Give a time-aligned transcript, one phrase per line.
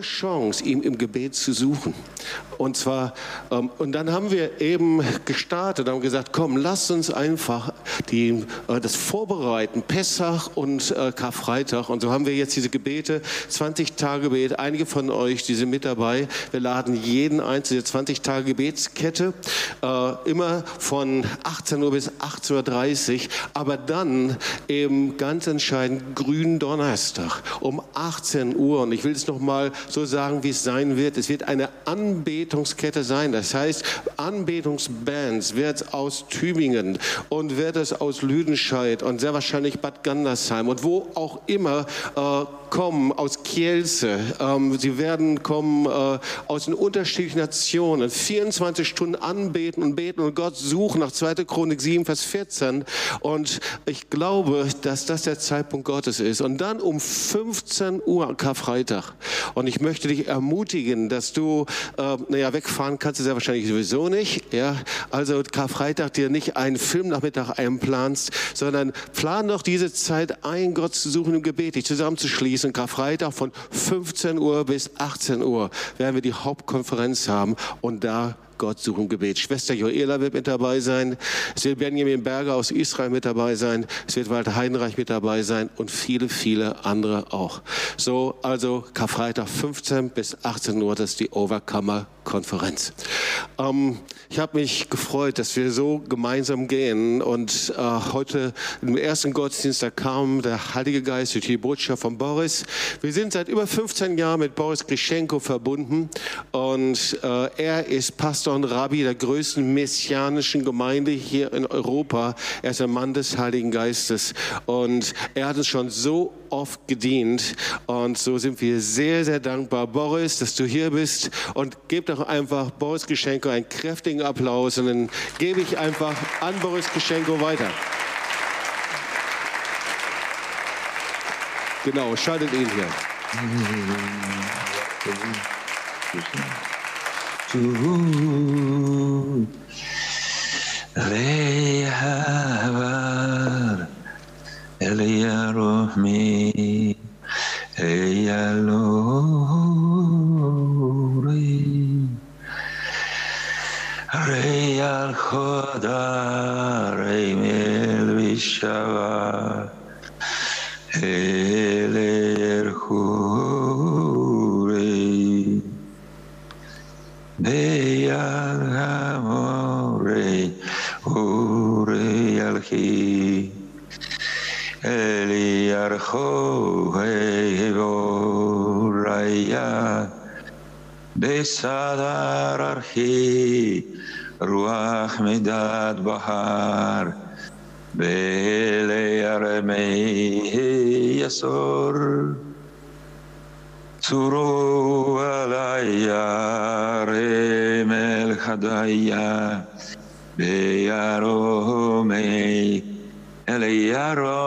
[0.00, 1.94] Chance, ihm im Gebet zu suchen.
[2.58, 3.14] Und zwar,
[3.50, 7.72] ähm, und dann haben wir eben gestartet, haben gesagt, komm, lass uns einfach
[8.10, 11.88] die, äh, das vorbereiten, Pessach und äh, Karfreitag.
[11.88, 14.58] Und so haben wir jetzt diese Gebete, 20 Tage Gebet.
[14.58, 16.28] Einige von euch, die sind mit dabei.
[16.50, 19.32] Wir laden jeden einzelnen 20 Tage Gebetskette,
[19.82, 24.36] äh, immer von 18 Uhr bis 18.30 Uhr, aber dann
[24.68, 28.82] eben ganz entscheidend grünen Donnerstag um 18 Uhr.
[28.82, 31.16] Und ich will es nochmal so sagen, wie es sein wird.
[31.16, 33.32] Es wird eine Anbetungskette sein.
[33.32, 33.84] Das heißt,
[34.16, 36.98] Anbetungsbands wird es aus Tübingen
[37.28, 41.86] und wird es aus Lüdenscheid und sehr wahrscheinlich Bad Gandersheim und wo auch immer
[42.16, 49.16] äh, kommen aus Kielce, ähm, sie werden kommen äh, aus den unterschiedlichen Nationen, 24 Stunden
[49.16, 51.44] anbeten und beten und Gott suchen nach 2.
[51.44, 52.84] Chronik 7, Vers 14.
[53.20, 56.40] Und ich glaube, dass das der Zeitpunkt Gottes ist.
[56.40, 59.14] Und dann um 15 Uhr Karfreitag.
[59.54, 61.66] Und ich möchte dich ermutigen, dass du,
[61.98, 64.52] äh, naja, wegfahren kannst du sehr wahrscheinlich sowieso nicht.
[64.52, 64.76] Ja?
[65.10, 71.10] Also Karfreitag dir nicht einen Filmnachmittag einplanst, sondern plan doch diese Zeit ein, Gott zu
[71.10, 76.20] suchen im Gebet, dich zusammenzuschließen diesen Karfreitag von 15 Uhr bis 18 Uhr werden wir
[76.20, 79.38] die Hauptkonferenz haben und da Gott suchen Gebet.
[79.38, 81.16] Schwester Joela wird mit dabei sein.
[81.56, 83.86] Es wird Benjamin Berger aus Israel mit dabei sein.
[84.06, 87.62] Es wird Walter Heidenreich mit dabei sein und viele, viele andere auch.
[87.96, 92.92] So, also Karfreitag 15 bis 18 Uhr, das ist die Overcomer Konferenz.
[93.58, 99.32] Ähm, ich habe mich gefreut, dass wir so gemeinsam gehen und äh, heute im ersten
[99.32, 102.64] Gottesdienst, da kam der Heilige Geist durch die Botschaft von Boris.
[103.00, 106.10] Wir sind seit über 15 Jahren mit Boris Grischenko verbunden
[106.52, 112.34] und äh, er ist Pastor Pastor und Rabbi der größten messianischen Gemeinde hier in Europa.
[112.62, 114.34] Er ist ein Mann des Heiligen Geistes
[114.66, 117.54] und er hat uns schon so oft gedient
[117.86, 119.86] und so sind wir sehr, sehr dankbar.
[119.86, 124.86] Boris, dass du hier bist und gib doch einfach Boris Geschenko einen kräftigen Applaus und
[124.86, 127.70] dann gebe ich einfach an Boris Geschenko weiter.
[131.84, 132.88] Genau, schaltet ihn hier.
[137.50, 137.90] Sure.
[158.40, 159.72] Vishava
[172.70, 173.50] כי
[174.84, 180.04] אלי ירחו היבו ריה
[181.16, 183.80] בסדר ארכי
[184.40, 187.06] רוח מדד בהר
[187.94, 190.50] ואלי ירמי
[191.24, 191.92] יסור.
[194.00, 199.60] צורו עלי ירם אל חדיה
[200.40, 202.24] Beyarome
[203.46, 204.40] Eleyaro.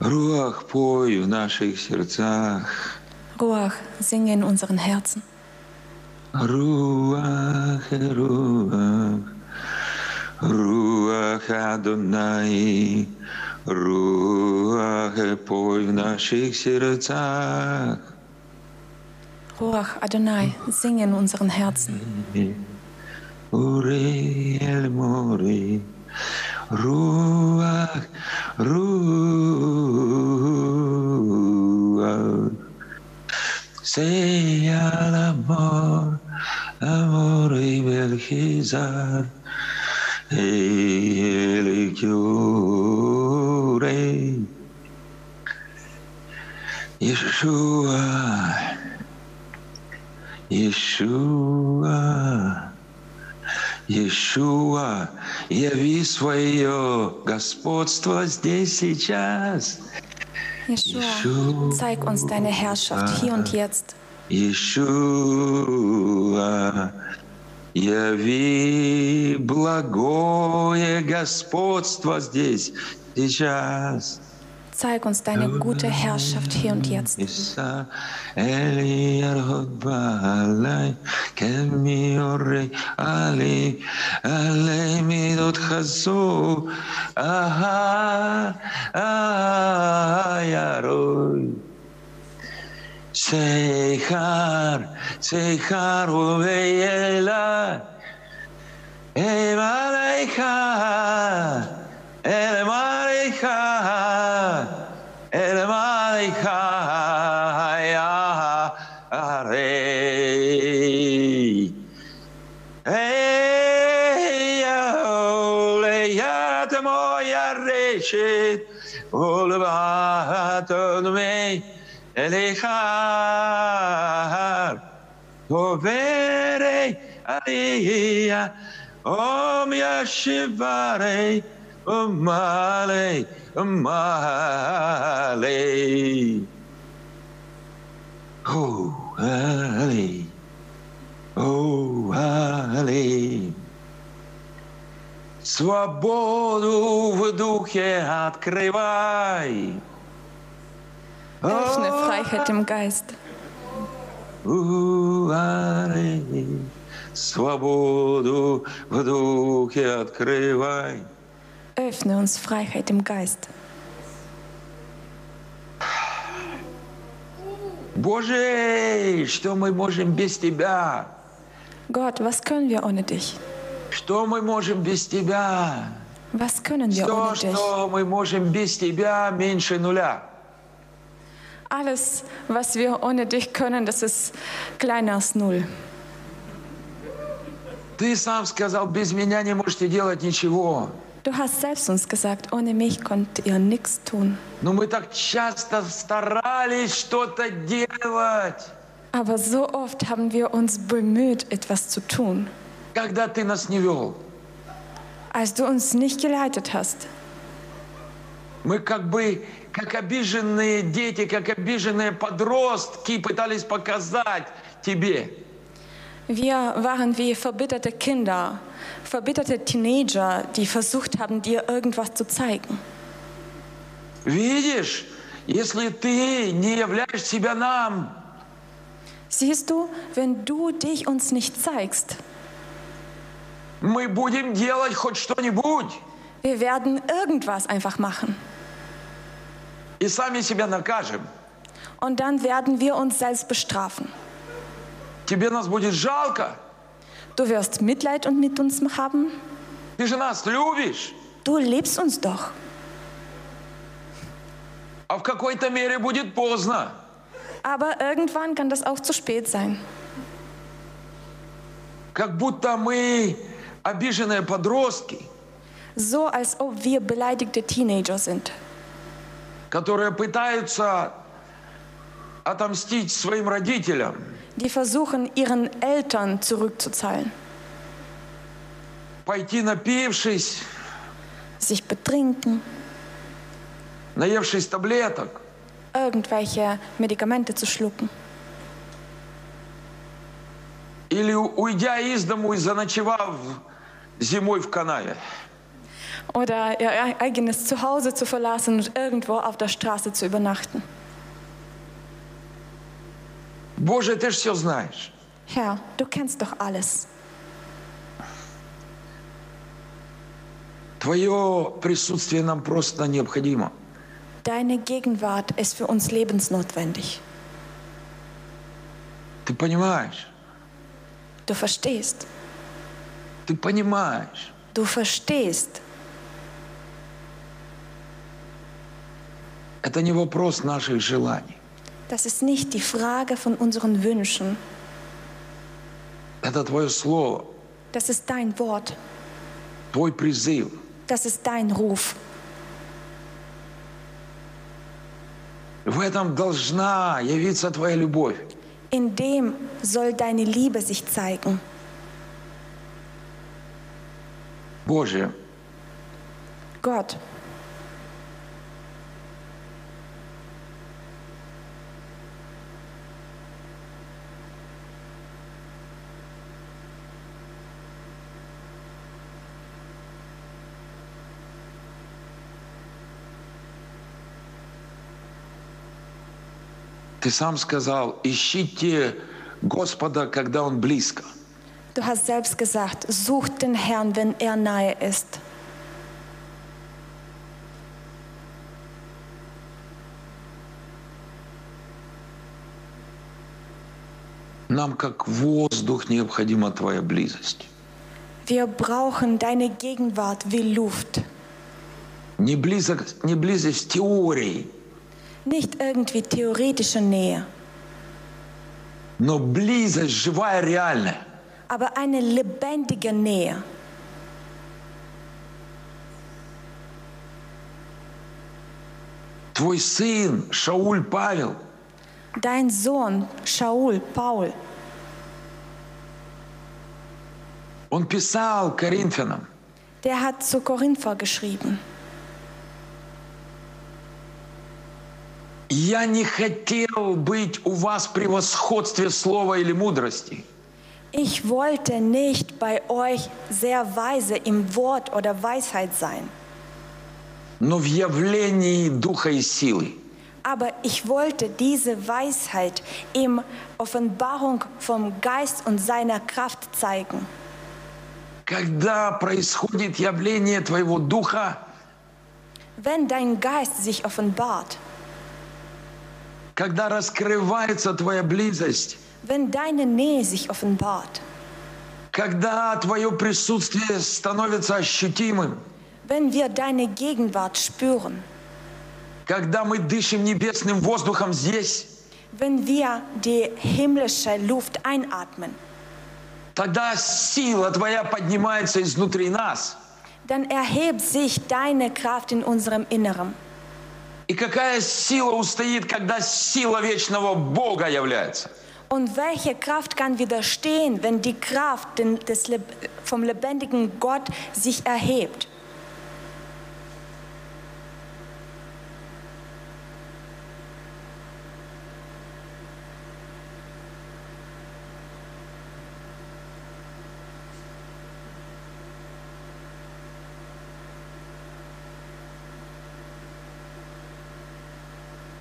[0.02, 3.00] руах, пой в наших сердцах.
[3.40, 5.22] Ruach, singe in unseren Herzen.
[6.34, 9.22] Руах, руах,
[10.42, 13.08] руах Адонай,
[13.66, 15.16] руах,
[15.48, 18.00] пой в наших сердцах.
[19.60, 22.00] Ruach Adonai, singe in unseren Herzen.
[23.52, 25.82] Uri el mori,
[26.73, 28.09] ruach,
[28.59, 29.33] ruach.
[33.83, 36.21] Sea el amor,
[36.81, 39.31] amor y belgizar,
[40.31, 43.43] el cure.
[47.03, 48.01] Yeshua,
[50.49, 51.99] Yeshua,
[53.93, 55.11] Yeshua,
[55.51, 59.79] яви свое господство здесь сейчас.
[60.67, 63.95] Yeshua, zeig uns deine Herrschaft hier und jetzt.
[64.31, 65.03] Yeshua,
[67.75, 72.73] яви благое господство здесь
[73.15, 74.21] сейчас.
[74.83, 77.17] Zeig uns deine gute Herrschaft hier und jetzt.
[77.17, 77.87] Issa
[78.35, 80.97] Eli Yarhod Baalai
[81.37, 82.19] Kemi
[119.67, 121.63] Allah'a dönmeyi
[122.17, 122.83] Elihar
[125.49, 126.97] Hoverey
[127.29, 128.55] Aliyya
[129.05, 131.43] Om Yashivarey
[131.87, 133.27] Ummaley
[133.57, 134.13] Ummaley
[138.47, 140.27] Oh Ali
[141.37, 143.53] Oh Ali
[145.55, 149.75] Свободу в духе открывай.
[151.43, 153.05] Öffne Freiheit im Geist.
[157.13, 161.03] Свободу в духе открывай.
[161.77, 163.51] Öffne uns Freiheit im Geist.
[167.95, 171.05] Боже, что мы можем без Тебя?
[171.91, 173.37] Gott, was können wir ohne dich?
[173.93, 175.93] Что мы можем без Тебя?
[176.33, 177.53] Was können wir То, ohne dich?
[177.55, 180.23] что мы можем без Тебя, меньше нуля.
[181.69, 184.35] Alles, was wir ohne dich können, das ist
[184.79, 185.65] kleiner als null.
[187.99, 190.89] Ты сам сказал, без меня не можете делать ничего.
[191.25, 194.37] Du hast selbst uns gesagt, ohne mich könnt ihr nichts tun.
[194.63, 198.63] Но мы так часто старались что-то делать,
[199.13, 202.49] Aber so oft haben wir uns bemüht, etwas zu tun,
[202.95, 204.15] когда Ты нас не вел.
[205.33, 207.07] als du uns nicht geleitet hast.
[208.65, 214.47] Мы как бы, как обиженные дети, как обиженные подростки пытались показать
[214.83, 215.31] Тебе.
[216.29, 218.61] Wir waren wie verbitterte Kinder,
[219.05, 222.79] verbitterte Teenager, die versucht haben, dir irgendwas zu zeigen.
[224.25, 225.07] Видишь,
[225.47, 228.15] если Ты не являешь себя нам,
[229.29, 232.17] Siehst du, wenn du dich uns nicht zeigst,
[233.83, 235.93] мы будем делать хоть что-нибудь
[236.43, 238.35] wir werden irgendwas einfach machen.
[240.01, 241.21] и сами себя накажем.
[242.01, 244.09] Und dann werden wir uns selbst bestrafen.
[245.27, 246.57] Тебе нас будет жалко.
[247.37, 249.31] Du wirst Mitleid und mit uns haben.
[249.97, 251.15] Ты же нас любишь.
[251.45, 252.51] Du liebst uns doch.
[255.07, 256.91] А в какой-то мере будет поздно.
[257.63, 259.79] Aber irgendwann kann das auch zu spät sein.
[262.13, 263.37] Как будто мы
[263.83, 265.19] обиженные подростки,
[265.95, 268.51] So als ob wir beleidigte Teenager sind,
[269.71, 271.13] которые пытаются
[272.45, 274.15] отомстить своим родителям,
[274.57, 277.31] die versuchen, ihren Eltern zurückzuzahlen,
[279.27, 280.63] пойти напившись,
[281.59, 282.63] sich betrinken,
[284.17, 285.41] наевшись таблеток,
[285.95, 288.09] irgendwelche Medikamente zu schlucken
[291.11, 293.37] или уйдя из дому и заночевав
[294.20, 295.16] зимой в канаве.
[296.34, 300.84] oder ihr eigenes Zuhause zu verlassen und irgendwo auf der Straße zu übernachten.
[303.78, 305.12] Боже, ты же все знаешь.
[305.48, 307.08] Herr, du kennst doch alles.
[311.00, 313.72] Твое присутствие нам просто необходимо.
[314.44, 317.20] Deine Gegenwart ist für uns lebensnotwendig.
[319.46, 320.28] Ты понимаешь?
[321.46, 322.26] Du verstehst.
[323.46, 324.52] Ты понимаешь.
[324.74, 325.82] Du verstehst.
[329.82, 331.56] Это не вопрос наших желаний.
[332.10, 334.58] Das ist nicht die Frage von unseren Wünschen.
[336.42, 337.46] Это Твое Слово,
[337.92, 338.96] Das ist dein Wort.
[339.92, 340.68] Твой призыв.
[341.08, 342.16] Das ist dein Ruf.
[345.86, 348.36] В этом должна явиться Твоя любовь.
[348.92, 351.60] In dem soll deine Liebe sich zeigen.
[354.87, 355.33] Боже,
[356.83, 357.17] Gott,
[377.23, 379.17] Ты сам сказал, ищите
[379.63, 381.23] Господа, когда Он близко.
[381.94, 385.40] du hast selbst gesagt, sucht den Herrn, wenn er nahe ist.
[394.70, 397.66] Нам как воздух необходима Твоя близость.
[398.48, 401.22] Wir brauchen deine Gegenwart wie Luft.
[402.38, 404.68] Не, близость, не близость теории,
[405.46, 407.46] Nicht irgendwie theoretische Nähe,
[409.18, 411.26] но близость живая, реальная.
[411.72, 413.62] aber eine lebendige Nähe.
[419.54, 421.56] Твой сын Шауль Павел,
[422.42, 424.54] Dein Sohn Shaul, Paul,
[427.90, 429.48] он писал Коринфянам,
[430.04, 431.80] der hat zu Korinther geschrieben.
[435.70, 440.46] Я не хотел быть у вас в превосходстве слова или мудрости,
[441.12, 446.30] Ich wollte nicht bei euch sehr weise im Wort oder Weisheit sein,
[447.60, 449.94] но в явлении духа и силы.
[450.44, 452.82] aber ich wollte diese Weisheit
[453.14, 453.42] im
[453.78, 457.26] Offenbarung vom Geist und seiner Kraft zeigen.
[458.46, 461.58] Когда происходит явление твоего духа,
[462.78, 464.78] Wenn dein Geist sich offenbart,
[466.56, 471.21] когда раскрывается твоя близость, wenn deine Nähe sich offenbart,
[472.13, 475.59] когда твое присутствие становится ощутимым,
[476.09, 478.23] wenn wir deine Gegenwart spüren,
[479.27, 481.87] когда мы дышим небесным воздухом здесь,
[482.33, 485.55] wenn wir die himmlische Luft einatmen,
[486.55, 489.77] тогда сила твоя поднимается изнутри нас.
[490.29, 493.35] dann erhebt sich deine Kraft in unserem Inneren.
[494.29, 498.51] И какая сила устоит, когда сила вечного Бога является?
[498.92, 502.62] Und welche Kraft kann widerstehen, wenn die Kraft den- des, Leb-
[503.04, 504.24] vom lebendigen Gott
[504.54, 505.48] sich erhebt?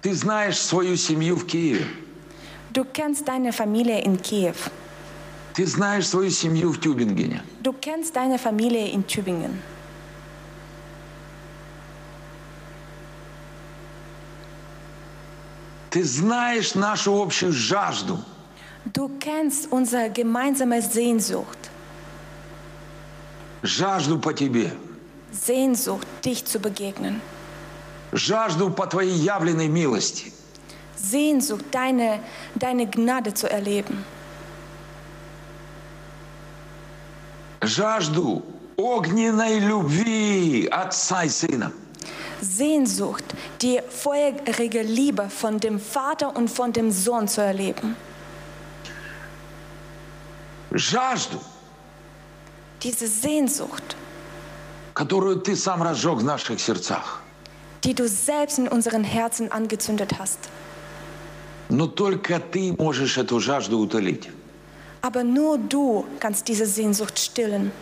[0.03, 1.85] Ты знаешь свою семью в Киеве.
[2.74, 4.56] Du kennst deine Familie in Kiew.
[5.54, 7.44] Ты знаешь свою семью в Тюбингене.
[7.62, 9.62] Du kennst deine Familie in Tübingen.
[15.90, 18.18] Ты знаешь нашу общую жажду.
[18.86, 21.70] Du kennst unsere gemeinsame Sehnsucht.
[23.62, 24.72] Жажду по тебе.
[25.34, 27.20] Sehnsucht, dich zu begegnen.
[28.14, 30.32] Жажду по твоей явленной милости.
[30.97, 32.21] Sehnsucht, deine,
[32.55, 34.05] deine Gnade zu erleben.
[37.63, 38.45] Жажду
[38.77, 41.73] огненной любви Отца и Сына.
[42.41, 43.25] Sehnsucht,
[43.63, 47.97] die feurige Liebe von dem Vater und von dem Sohn zu erleben.
[50.73, 51.41] Жажду,
[52.83, 53.97] Diese Sehnsucht,
[54.95, 57.23] которую Ты сам разжег в наших сердцах.
[57.85, 60.39] die du selbst in unseren Herzen angezündet hast.
[61.71, 64.29] Но только Ты можешь эту жажду утолить.
[65.03, 67.73] Aber nur du kannst diese Sehnsucht stillen.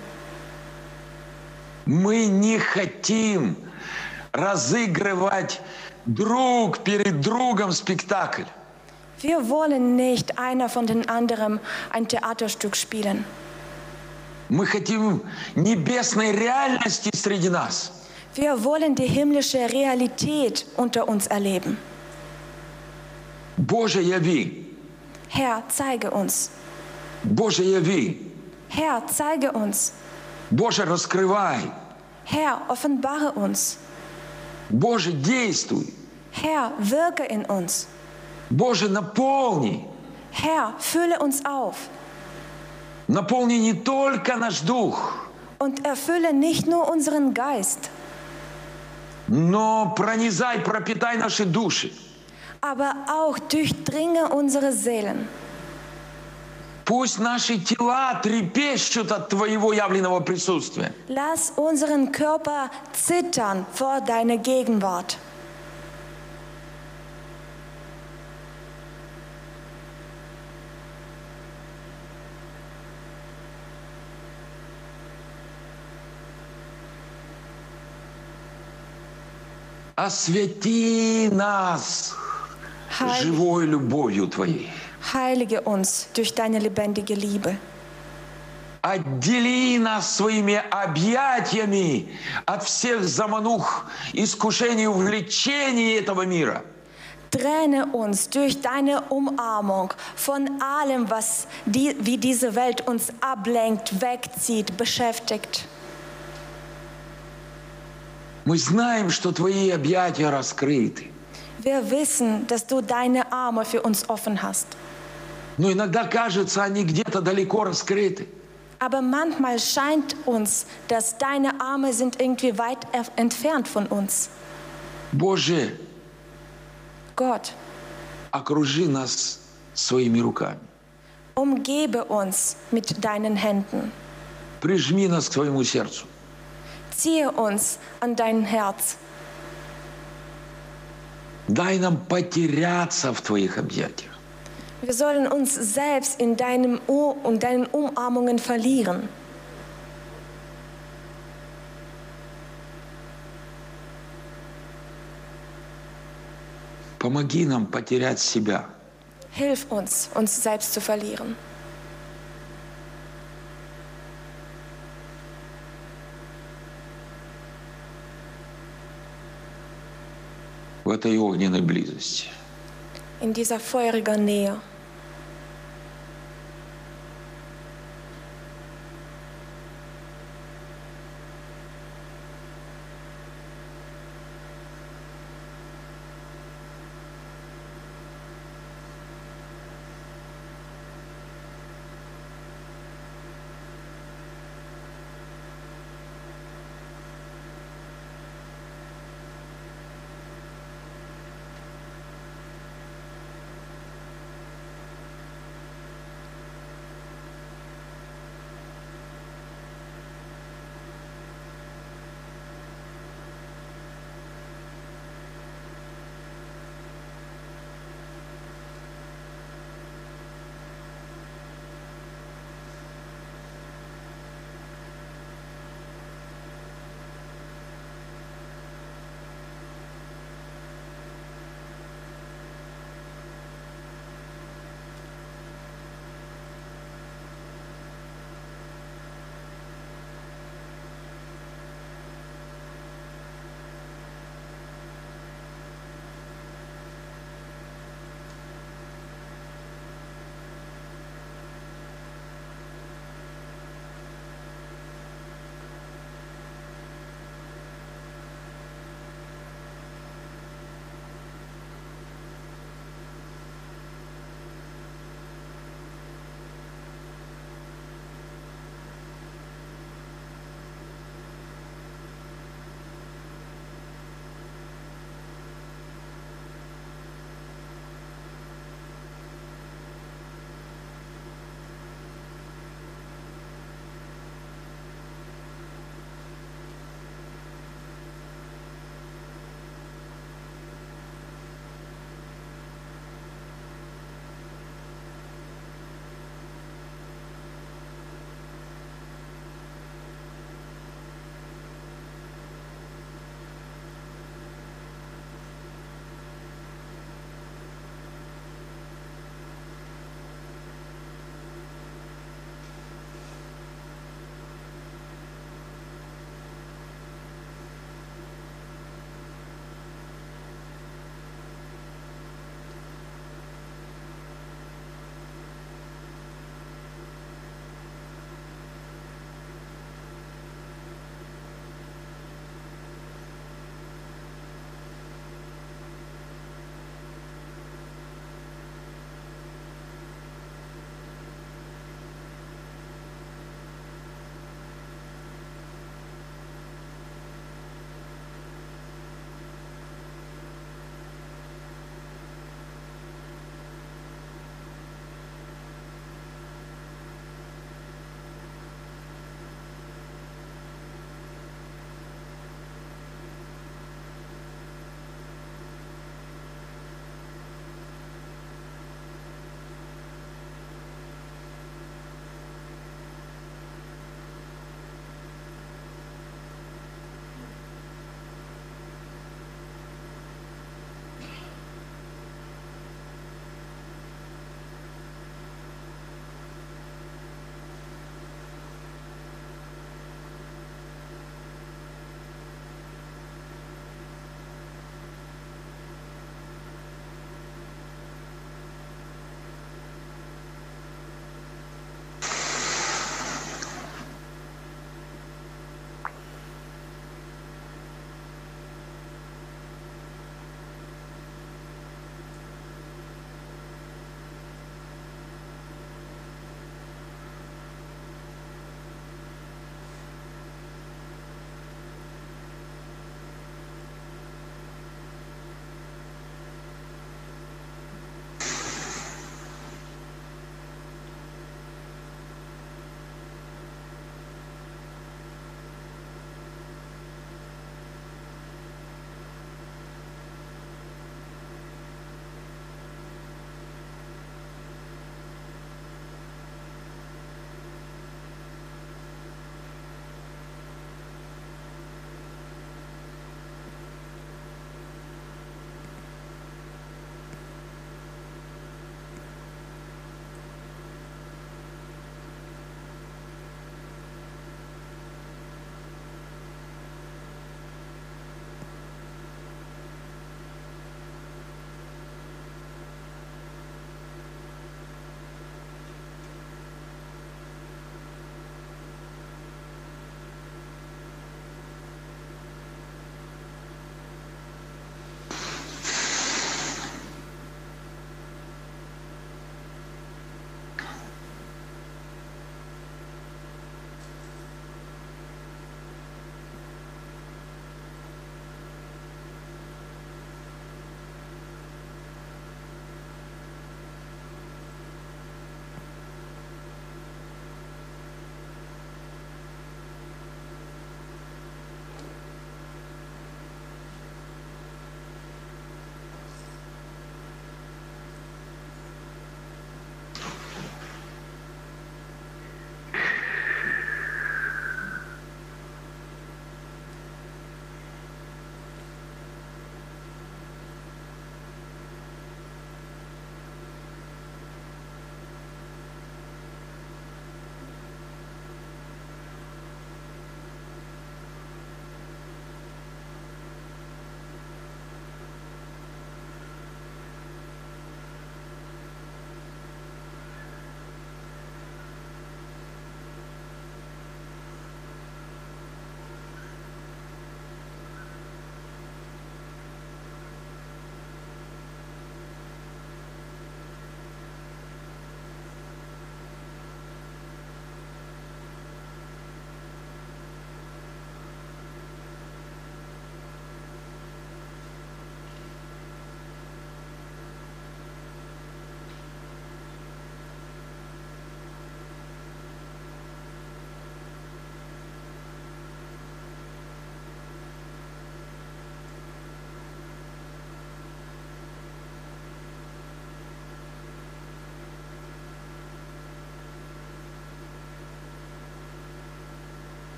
[1.87, 3.57] Мы не хотим
[4.33, 5.61] разыгрывать
[6.07, 8.45] друг перед другом спектакль.
[9.21, 11.61] Wir wollen nicht einer von den anderen
[11.91, 13.25] ein Theaterstück spielen.
[14.50, 15.23] Мы хотим
[15.55, 17.93] небесной реальности среди нас.
[18.35, 21.79] Wir wollen die himmlische Realität unter uns erleben.
[23.59, 24.64] Боже, яви!
[25.31, 26.50] Herr, zeige uns.
[27.25, 28.17] Боже, яви!
[28.71, 29.93] Herr, zeige uns.
[30.50, 31.73] Боже, раскрывай!
[32.25, 33.79] Herr, offenbare uns.
[34.71, 35.93] Боже, действуй!
[36.33, 37.87] Herr, wirke in uns.
[38.50, 39.85] Боже, наполни!
[40.33, 41.76] Herr, fülle uns auf
[43.07, 47.91] Наполни не только наш дух, und erfülle nicht nur unseren Geist,
[49.29, 51.93] но пронизай, пропитай наши души.
[52.61, 55.29] aber auch durchdringe unsere Seelen.
[56.85, 60.93] Пусть наши тела трепещут от Твоего явленного присутствия.
[61.09, 65.17] Lass unseren Körper zittern vor deiner Gegenwart.
[79.97, 82.14] Освети нас
[82.99, 84.69] Heil, живой любовью Твоей.
[85.13, 87.58] heilige uns durch deine lebendige Liebe.
[88.82, 92.08] Отдели нас своими объятиями
[92.45, 96.63] от всех заманух, искушений, увлечений этого мира.
[97.30, 104.75] Trenne uns durch deine Umarmung von allem, was die, wie diese Welt uns ablenkt, wegzieht,
[104.78, 105.65] beschäftigt.
[108.45, 111.12] Мы знаем, что Твои объятия раскрыты.
[111.59, 114.66] Wir wissen, dass du deine Arme für uns offen hast.
[115.57, 118.27] Но иногда кажется, они где-то далеко раскрыты.
[118.81, 124.29] Aber manchmal scheint uns, dass deine Arme sind irgendwie weit er- entfernt von uns.
[125.12, 125.73] Боже,
[127.16, 127.53] Gott,
[128.33, 129.38] окружи нас
[129.75, 130.59] своими руками.
[131.37, 133.92] umgebe uns mit deinen Händen.
[134.61, 136.07] Прижми нас к Твоему сердцу.
[136.97, 138.97] Ziehe uns an dein Herz.
[141.50, 144.12] Дай нам потеряться в Твоих объятиях.
[144.84, 149.10] Wir sollen uns selbst in deinem U und deinen Umarmungen verlieren.
[157.00, 158.66] Помоги нам потерять себя.
[159.32, 161.36] Hilf uns, uns selbst zu verlieren.
[170.89, 172.25] В этой огненной близости.
[173.21, 174.56] In dieser feurigen Nähe.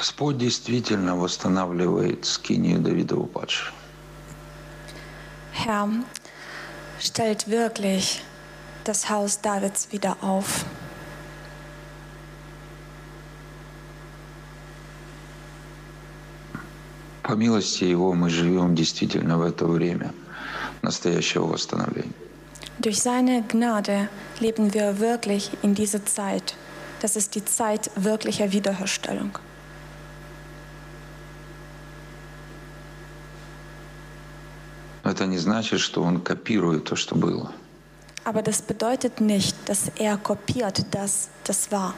[0.00, 3.74] Господь действительно восстанавливает скинию Давида упадшего.
[5.52, 5.90] Herr
[6.98, 8.22] stellt wirklich
[8.84, 10.64] das Haus Davids wieder auf.
[17.22, 20.14] По милости Его мы живем действительно в это время
[20.80, 22.14] настоящего восстановления.
[22.78, 24.08] Durch seine Gnade
[24.40, 26.54] leben wir wirklich in dieser Zeit.
[27.02, 29.38] Das ist die Zeit wirklicher Wiederherstellung.
[35.20, 37.52] Это не значит, что Он копирует то, что было.
[38.24, 41.94] Aber das bedeutet nicht, dass er kopiert das, das war.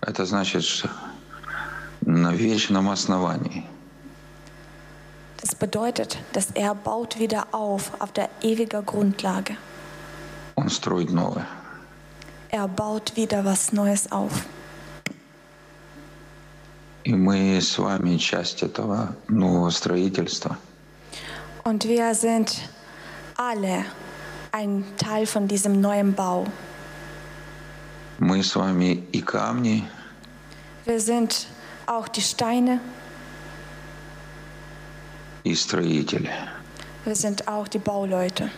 [0.00, 0.90] Это значит, что
[2.00, 3.64] на вечном основании
[5.40, 9.56] Das bedeutet, dass er baut wieder auf auf der ewigen Grundlage.
[10.56, 11.46] Он строит новое.
[12.50, 14.46] Er baut wieder was Neues auf.
[17.04, 20.56] И мы с вами часть этого нового строительства.
[21.63, 22.61] Und wir sind
[23.37, 23.85] alle
[24.51, 26.45] ein Teil von diesem neuen Bau.
[28.19, 29.83] Мы с вами и камни,
[30.85, 31.47] Wir sind
[31.85, 32.79] auch die Steine,
[35.43, 36.29] и строители.
[37.05, 38.49] wir sind auch die Bauleute.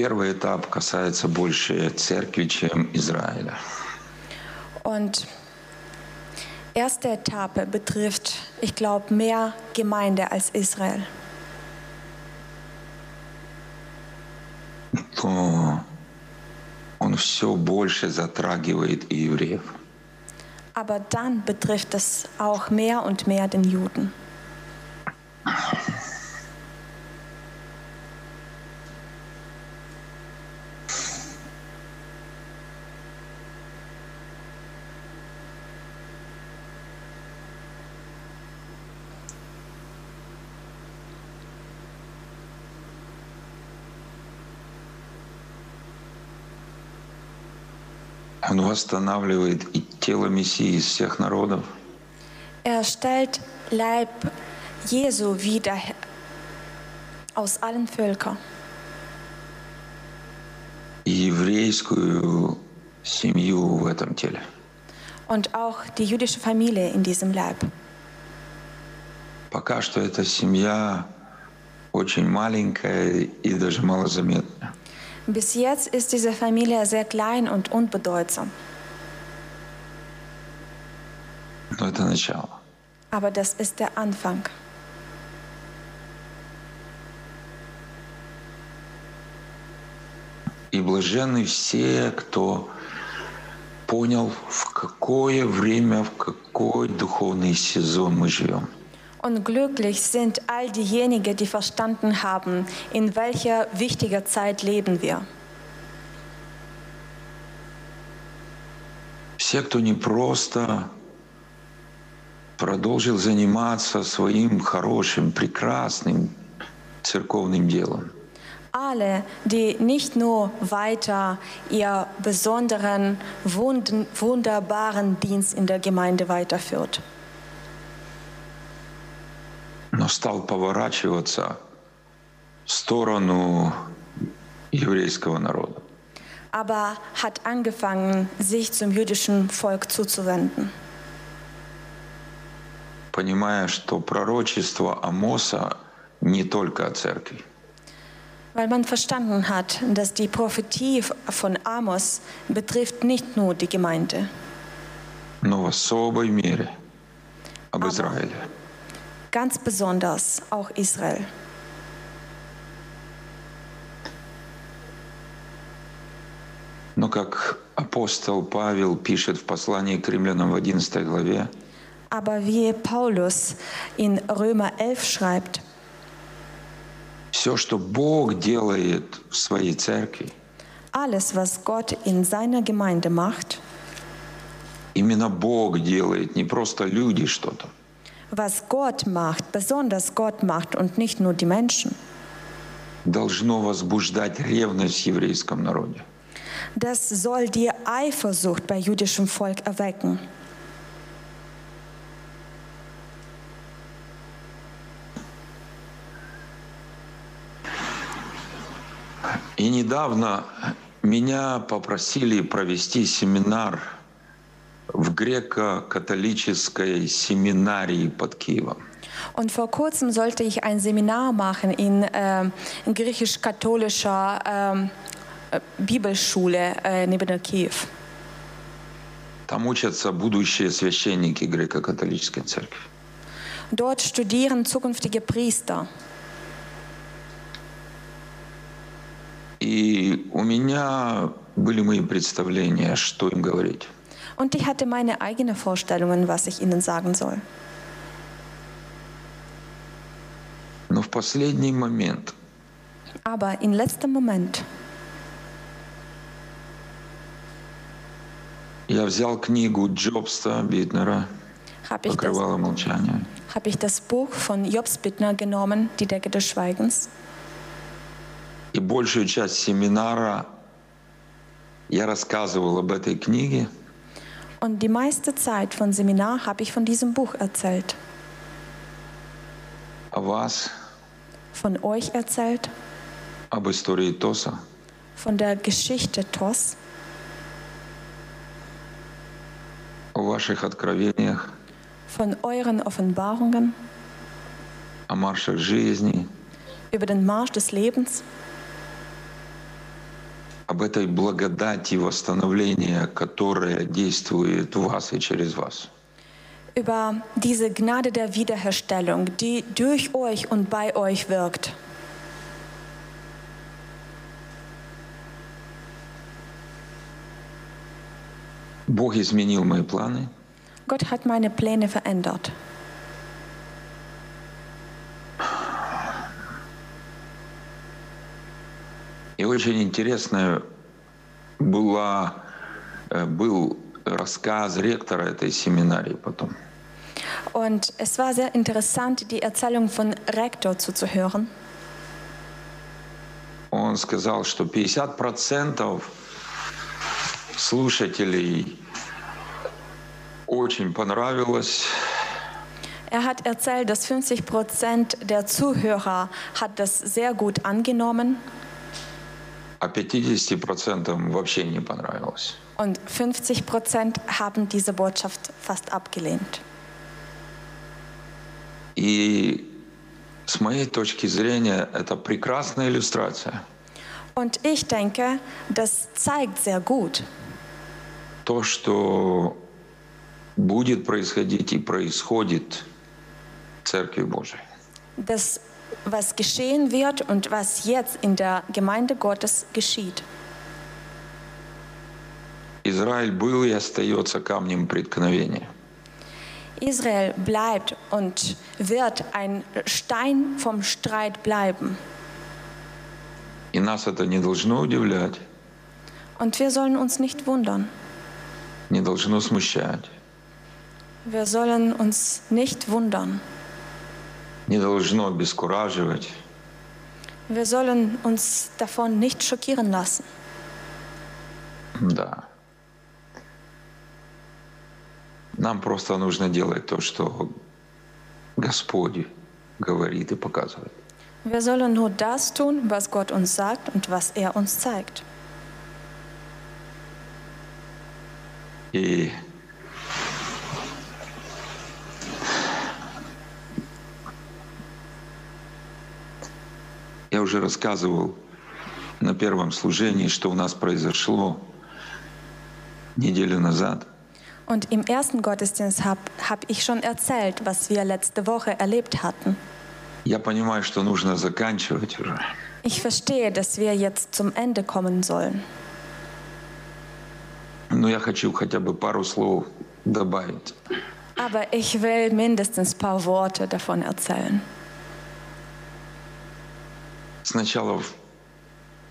[0.00, 3.58] первый этап касается больше церкви, чем Израиля.
[4.82, 5.26] Und
[6.74, 11.02] erste Etappe betrifft, ich glaube, mehr Gemeinde als Israel.
[15.14, 15.80] То
[16.98, 19.62] он все больше затрагивает и евреев.
[20.74, 24.12] Aber dann betrifft es auch mehr und mehr den Juden.
[48.51, 51.63] Он восстанавливает и тело Мессии из всех народов,
[52.65, 53.39] Er stellt
[53.71, 54.09] Leib
[54.89, 55.77] Jesu wieder
[57.33, 58.37] aus allen Völkern
[61.05, 62.57] и еврейскую
[63.03, 64.41] семью в этом теле.
[65.29, 67.55] und auch die jüdische Familie in diesem Leib.
[69.49, 71.05] Пока что эта семья
[71.93, 74.73] очень маленькая и даже малозаметная.
[75.27, 78.49] Bis jetzt ist diese Familie sehr klein und unbedeutsam.
[81.79, 82.49] Но это начало.
[83.11, 84.43] Aber das ist der Anfang.
[90.71, 92.69] И блаженны все, кто
[93.87, 98.69] понял, в какое время, в какой духовный сезон мы живем.
[99.22, 105.22] Und glücklich sind all diejenigen, die verstanden haben, in welcher wichtiger Zeit leben wir.
[109.38, 110.88] Все, кто не просто
[112.58, 116.30] продолжил заниматься своим хорошим, прекрасным
[117.02, 118.10] церковным делом,
[118.72, 121.38] Alle, die nicht nur weiter
[121.70, 127.00] ihr besonderen, wund- wunderbaren Dienst in der Gemeinde weiterführt,
[130.00, 131.58] но стал поворачиваться
[132.64, 133.72] в сторону
[134.72, 135.80] еврейского народа.
[136.52, 140.70] aber hat angefangen, sich zum jüdischen Volk zuzuwenden.
[143.12, 145.76] понимая, что пророчество Амоса
[146.20, 147.42] не только о церкви.
[148.54, 154.28] Weil man verstanden hat, dass die Prophetie von Amos betrifft nicht nur die Gemeinde,
[155.42, 156.70] но в особой мере
[157.70, 158.34] об Aber- Израиле.
[159.30, 161.24] ganz besonders auch Israel.
[166.96, 171.48] Но как апостол Павел пишет в послании к римлянам в 11 главе,
[172.08, 173.56] Aber wie Paulus
[173.98, 175.60] in Römer 11 schreibt,
[177.32, 180.32] все, что Бог делает в своей церкви,
[180.92, 183.58] alles, was Gott in seiner Gemeinde macht,
[184.94, 187.68] именно Бог делает, не просто люди что-то.
[188.31, 191.95] Was Gott macht, besonders Gott macht und nicht nur die Menschen,
[193.05, 196.01] должно возбуждать ревность в еврейском народе.
[196.75, 200.19] Das soll die Eifersucht bei jüdischem Volk erwecken.
[209.57, 210.45] И недавно
[211.03, 213.79] меня попросили провести семинар
[214.93, 218.77] в греко-католической семинарии под Киевом.
[219.33, 222.51] Und vor kurzem sollte ich ein Seminar machen in, ähm,
[222.85, 224.89] in griechisch-katholischer ähm,
[225.51, 227.71] äh, Bibelschule äh, neben Kiew.
[229.47, 232.79] Там учатся будущие священники греко-католической церкви.
[233.71, 235.87] Dort studieren zukünftige Priester.
[239.59, 243.87] И у меня были мои представления, что им говорить.
[244.40, 247.40] Und ich hatte meine eigenen Vorstellungen, was ich ihnen sagen soll.
[250.88, 252.34] Но в последний момент
[253.24, 254.62] Aber in letztem Moment
[258.88, 261.26] я взял книгу Джобста Битнера
[261.90, 263.24] habe ich, das- «Покрывало молчания».
[263.54, 267.08] habe ich das Buch von Jobs Bittner genommen, Die Decke des Schweigens.
[268.72, 270.46] И большую часть семинара
[271.88, 273.68] я рассказывал об этой книге,
[274.60, 277.94] Und die meiste Zeit von Seminar habe ich von diesem Buch erzählt.
[280.16, 280.70] о вас,
[281.52, 282.70] Von euch erzählt,
[283.50, 284.58] об истории Тоса,
[285.14, 286.76] von der Geschichte Tos,
[290.14, 291.52] о ваших откровениях,
[292.08, 293.74] von euren Offenbarungen
[295.08, 296.26] о маршах жизни,
[296.92, 298.22] über den Marsch des Lebens,
[300.71, 305.89] Об этой благодати восстановления, которая действует в вас и через вас.
[306.73, 311.73] über diese Gnade der Wiederherstellung, die durch euch und bei euch wirkt.
[318.87, 320.29] Бог изменил мои планы,
[320.87, 322.53] Gott hat meine Pläne verändert.
[329.36, 330.62] И очень интересная
[331.58, 332.42] была,
[333.10, 336.54] э, был рассказ ректора этой семинарии потом.
[337.52, 341.48] Und es war sehr interessant, die Erzählung von Rektor zuzuhören.
[343.70, 346.02] Он сказал, что 50%
[347.56, 348.78] слушателей
[350.46, 351.84] очень понравилось,
[353.08, 356.28] Er hat erzählt, dass 50 Prozent der Zuhörer
[356.60, 358.36] hat das sehr gut angenommen
[359.81, 362.55] А 50% вообще не понравилось.
[362.77, 366.61] und 50 Prozent haben diese Botschaft fast abgelehnt.
[368.95, 369.67] И
[370.45, 373.63] с моей точки зрения это прекрасная иллюстрация.
[374.35, 377.23] Und ich denke, das zeigt sehr gut,
[378.45, 379.55] То, что
[380.57, 382.83] будет происходить и происходит
[383.83, 384.61] в Церкви Божией.
[385.17, 385.59] dass
[386.04, 390.22] was geschehen wird und was jetzt in der Gemeinde Gottes geschieht.
[392.84, 395.68] Израиль был и остается камнем преткновения.
[396.80, 401.96] Israel bleibt und wird ein Stein vom Streit bleiben.
[403.72, 405.38] И нас это не должно удивлять,
[406.38, 407.88] Und wir sollen uns nicht wundern.
[408.90, 410.04] не должно смущать,
[411.24, 413.40] Wir sollen uns nicht wundern.
[414.71, 416.29] Не должно обескураживать.
[417.49, 420.23] Wir sollen uns davon nicht schockieren lassen.
[421.99, 422.45] Да.
[425.57, 427.49] Нам просто нужно делать то, что
[428.55, 429.27] Господь
[429.79, 430.93] говорит и показывает.
[431.43, 435.23] Wir sollen nur das tun, was Gott uns sagt und was er uns zeigt.
[438.93, 439.31] И
[447.40, 448.34] я уже рассказывал
[449.20, 451.60] на первом служении, что у нас произошло
[453.16, 454.06] неделю назад.
[454.66, 459.56] Und im ersten Gottesdienst habe hab ich schon erzählt, was wir letzte Woche erlebt hatten.
[460.24, 462.36] Я понимаю, что нужно заканчивать уже.
[462.82, 465.62] Ich verstehe, dass wir jetzt zum Ende kommen sollen.
[467.90, 469.66] Но я хочу хотя бы пару слов
[470.04, 470.74] добавить.
[471.36, 474.60] Aber ich will mindestens ein paar Worte davon erzählen.
[477.42, 478.14] Сначала в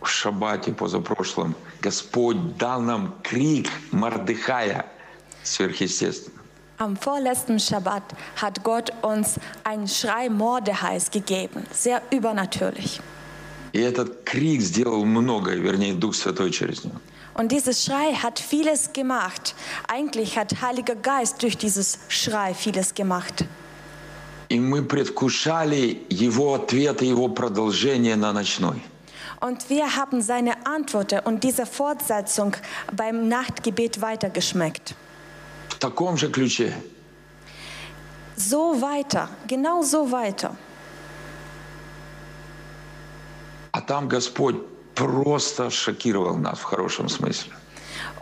[0.05, 4.86] в шаббате позапрошлом Господь дал нам крик Мардыхая
[5.43, 6.36] сверхъестественно.
[6.78, 8.03] Am vorletzten Schabbat
[8.36, 12.99] hat Gott uns einen Schrei Mordehais gegeben, sehr übernatürlich.
[13.71, 16.99] И этот крик сделал многое, вернее, Дух Святой через него.
[17.34, 19.55] Und dieses Schrei hat vieles gemacht.
[19.88, 23.45] Eigentlich hat Heiliger Geist durch dieses Schrei vieles gemacht.
[24.49, 28.82] И мы предвкушали его ответ и его продолжение на ночной.
[29.41, 32.55] Und wir haben seine Antworten und diese Fortsetzung
[32.95, 34.95] beim Nachtgebet weitergeschmeckt.
[35.69, 36.73] В таком же ключе.
[38.38, 40.55] So weiter, genau so weiter.
[43.71, 44.55] А там Господь
[44.95, 47.51] просто шокировал нас в хорошем смысле.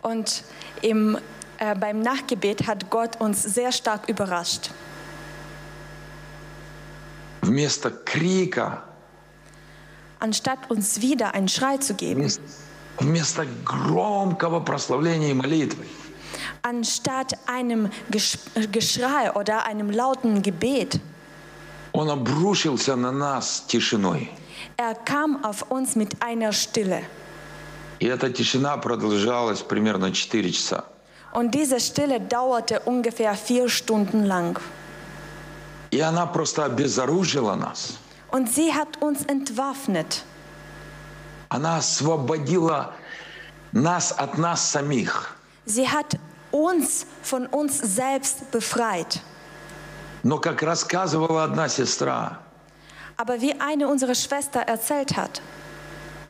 [0.01, 0.43] Und
[0.81, 1.17] im,
[1.59, 4.71] äh, beim Nachtgebet hat Gott uns sehr stark überrascht.
[7.47, 8.83] Вместо крика,
[10.19, 12.41] Anstatt uns wieder einen Schrei zu geben, вместо,
[12.99, 15.85] вместо громкого прославления и молитвы,
[16.61, 18.37] anstatt einem Gesch
[18.71, 20.99] Geschrei oder einem lauten Gebet,
[21.91, 24.29] Он обрушился на нас тишиной.
[24.77, 27.03] er kam auf uns mit einer Stille.
[27.99, 30.85] И эта тишина продолжалась примерно 4 часа.
[31.33, 34.59] Und diese Stille dauerte ungefähr vier Stunden lang.
[35.90, 37.98] И она просто обезоружила нас.
[38.30, 40.22] Und sie hat uns entwaffnet.
[41.48, 42.92] Она освободила
[43.72, 45.34] нас от нас самих.
[45.66, 46.18] Sie hat
[46.50, 49.20] uns von uns selbst befreit.
[50.22, 52.38] Но, как рассказывала одна сестра,
[53.16, 55.40] Aber wie eine unserer Schwester erzählt hat,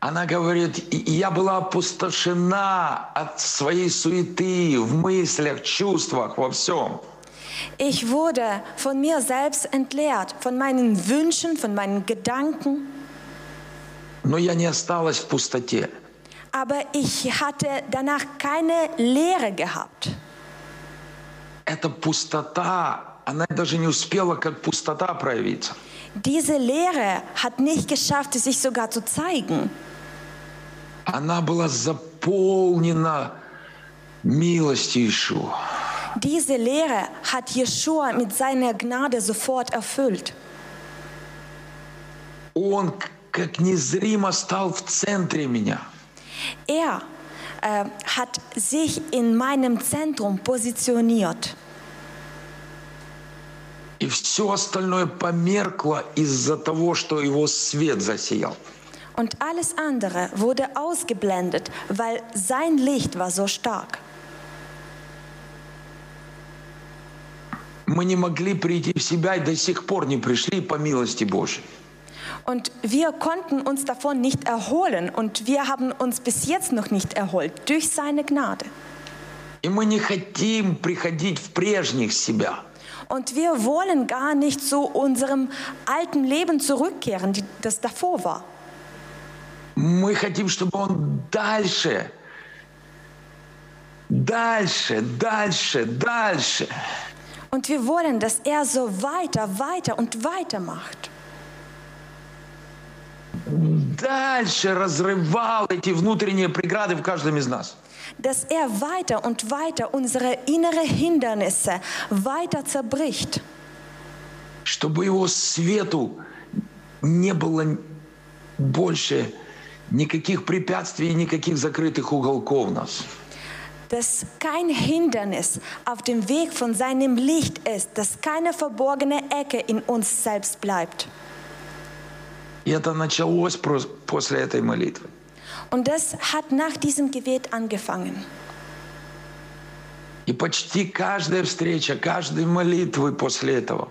[0.01, 7.01] она говорит, «И- и я была опустошена от своей суеты в мыслях, чувствах, во всем.
[7.78, 12.88] ich wurde von mir selbst entleert, von meinen Wünschen, von meinen Gedanken.
[14.24, 15.90] Но я не осталась в пустоте.
[16.52, 20.10] Aber ich hatte danach keine Leere gehabt.
[21.66, 25.76] Эта пустота, она даже не успела как пустота проявиться.
[26.16, 29.70] Diese Leere hat nicht geschafft, es sich sogar zu zeigen.
[31.06, 33.34] Она была заполнена
[34.24, 35.77] милостью Ишуа.
[36.18, 40.34] Diese Leere hat Jeshua mit seiner Gnade sofort erfüllt.
[42.54, 45.80] Он к- как незримо стал в центре меня.
[46.68, 47.02] Er
[47.62, 51.56] äh, hat sich in meinem Zentrum positioniert.
[54.00, 58.56] И все остальное померкло из-за того, что его свет засиял.
[59.16, 64.00] Und alles andere wurde ausgeblendet, weil sein Licht war so stark.
[67.89, 71.65] Мы не могли прийти в себя и до сих пор не пришли по милости Божьей.
[72.45, 77.15] Und wir konnten uns davon nicht erholen und wir haben uns bis jetzt noch nicht
[77.15, 78.67] erholt durch seine Gnade.
[79.63, 82.59] И мы не хотим приходить в прежних себя.
[83.09, 85.49] Und wir wollen gar nicht zu unserem
[85.87, 87.33] alten Leben zurückkehren,
[87.63, 88.45] das davor war.
[89.77, 92.11] Мы хотим, чтобы Он дальше,
[94.11, 96.69] дальше, дальше, дальше
[97.51, 101.11] Und wir wollen, dass er so weiter, weiter und weiter macht.
[103.99, 107.77] дальше разрывал эти внутренние преграды в каждом из нас.
[108.19, 111.81] Dass er weiter und weiter unsere innere Hindernisse
[112.11, 113.43] weiter zerbricht.
[114.65, 116.19] Чтобы Его свету
[117.03, 117.77] не было
[118.59, 119.33] больше
[119.91, 123.05] никаких препятствий никаких закрытых уголков нас.
[123.90, 129.80] Dass kein Hindernis auf dem Weg von seinem Licht ist, dass keine verborgene Ecke in
[129.82, 131.08] uns selbst bleibt.
[132.66, 135.08] И это началось прос- после этой молитвы.
[135.70, 138.26] Und das hat nach diesem Gebet angefangen.
[140.26, 143.90] И почти каждая встреча, каждой молитвы после этого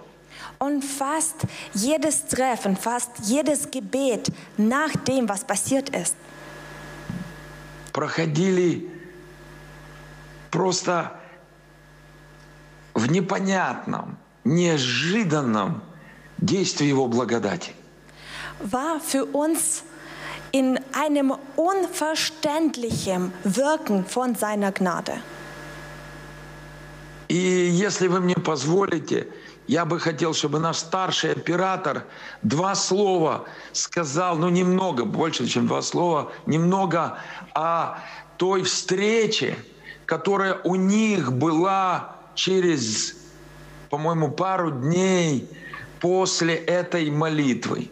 [0.59, 1.43] Und fast
[1.75, 6.15] jedes Treffen, fast jedes Gebet nach dem, was passiert ist,
[7.93, 8.89] проходили
[10.58, 11.12] просто
[12.96, 15.84] в непонятном, неожиданном
[16.40, 17.74] действии Его благодати.
[18.60, 19.84] war für uns
[20.52, 25.22] in einem unverständlichen Wirken von seiner Gnade.
[27.28, 29.28] И если вы мне позволите,
[29.68, 32.06] я бы хотел, чтобы наш старший оператор
[32.42, 37.20] два слова сказал, ну немного, больше, чем два слова, немного
[37.54, 38.00] о
[38.38, 39.56] той встрече,
[40.07, 43.17] которая у них была через,
[43.91, 45.49] по-моему, пару дней
[46.01, 47.91] после этой молитвы.